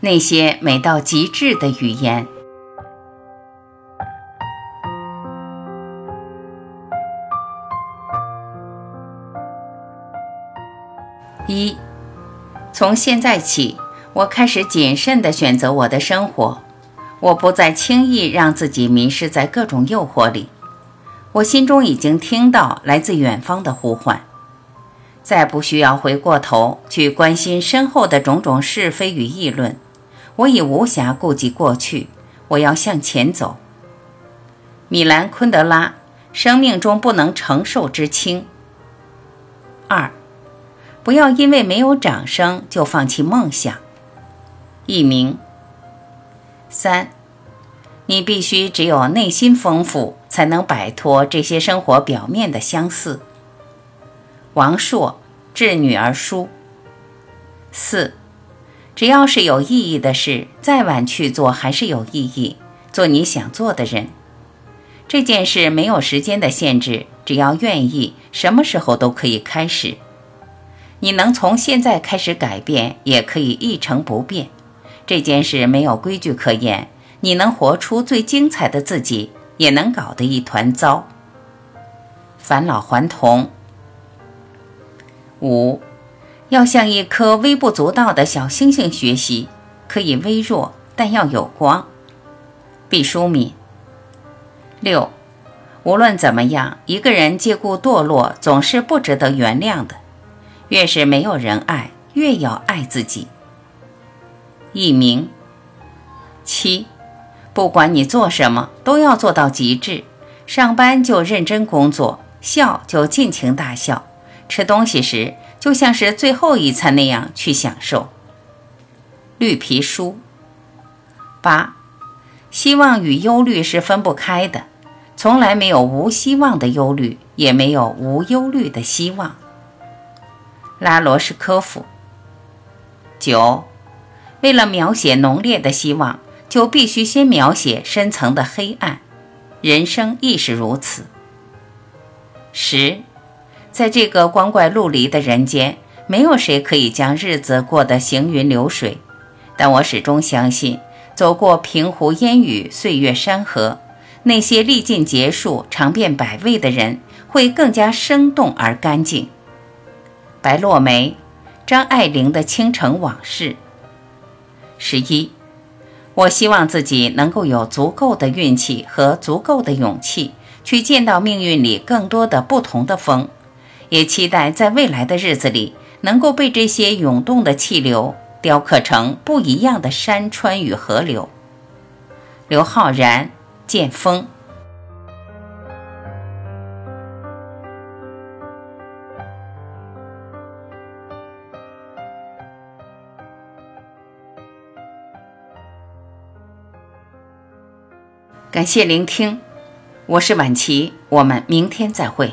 [0.00, 2.26] 那些美到极致的语言。
[11.48, 11.76] 一，
[12.72, 13.76] 从现在起，
[14.12, 16.58] 我开始谨慎地选择我的生活，
[17.20, 20.48] 我不再轻易让自己迷失在各种诱惑里。
[21.32, 24.22] 我心中已经听到来自远方的呼唤，
[25.22, 29.78] 再不需要回过头去关心身后的种种是非与议论。
[30.36, 32.08] 我已无暇顾及过去，
[32.48, 33.56] 我要向前走。
[34.88, 35.94] 米兰·昆德拉，
[36.32, 38.46] 生命中不能承受之轻。
[39.88, 40.10] 二，
[41.02, 43.74] 不要因为没有掌声就放弃梦想。
[44.86, 45.38] 佚名。
[46.68, 47.10] 三，
[48.06, 53.20] 你必须只有内心丰富，才能摆脱这些生活表面的相似。
[54.54, 55.18] 王朔
[55.54, 56.48] 致女儿书。
[57.72, 58.14] 四。
[58.96, 62.56] 只要是有意义的事，再晚去做还是有意义。
[62.90, 64.08] 做你想做的人，
[65.06, 69.98] 这件事没有时间的限制，只要愿意，什么时候都可以开始。
[71.00, 74.48] 你能从现在开始改变，也可以一成不变。
[75.06, 76.88] 这件事没有规矩可言，
[77.20, 81.06] 你能活出最精彩的自己，也能搞得一团糟。
[82.38, 83.50] 返老还童。
[85.42, 85.82] 五。
[86.48, 89.48] 要向一颗微不足道的小星星学习，
[89.88, 91.86] 可以微弱，但要有光。
[92.88, 93.52] 毕淑敏。
[94.78, 95.10] 六，
[95.82, 99.96] 无论怎么样，一个人借故堕落总是不值得原谅的。
[100.68, 103.26] 越是没有人爱，越要爱自己。
[104.72, 105.28] 佚名。
[106.44, 106.86] 七，
[107.52, 110.04] 不管你做什么，都要做到极致。
[110.46, 114.06] 上班就认真工作，笑就尽情大笑，
[114.48, 115.34] 吃东西时。
[115.58, 118.10] 就像是最后一餐那样去享受。
[119.38, 120.18] 绿皮书。
[121.42, 121.76] 八，
[122.50, 124.64] 希望与忧虑是分不开的，
[125.16, 129.36] 从来没有无希望的忧虑，也没有无忧虑的希望。
[130.78, 131.84] 拉罗什科夫。
[133.18, 133.64] 九，
[134.40, 136.18] 为了描写浓烈的希望，
[136.48, 138.98] 就必须先描写深层的黑暗，
[139.60, 141.06] 人生亦是如此。
[142.52, 143.02] 十。
[143.76, 145.76] 在这个光怪陆离的人间，
[146.06, 148.96] 没有谁可以将日子过得行云流水。
[149.54, 150.80] 但我始终相信，
[151.14, 153.78] 走过平湖烟雨、岁月山河，
[154.22, 159.28] 那些历尽劫数、尝遍百味的人，会更加生动而干净。
[160.40, 161.14] 白落梅，
[161.66, 163.50] 张爱玲的《倾城往事》。
[164.78, 165.32] 十一，
[166.14, 170.32] 我希望自己能够有足够的运气和足够的勇气，
[170.64, 173.28] 去见到命运里更多的不同的风。
[173.88, 181.28] 也期待在未来的日子里，能够被这些涌动的气流雕刻成不一样的山川与河流。
[182.48, 183.30] 刘昊然，
[183.66, 184.26] 剑锋。
[198.52, 199.40] 感谢聆听，
[200.06, 202.32] 我是晚琪，我们明天再会。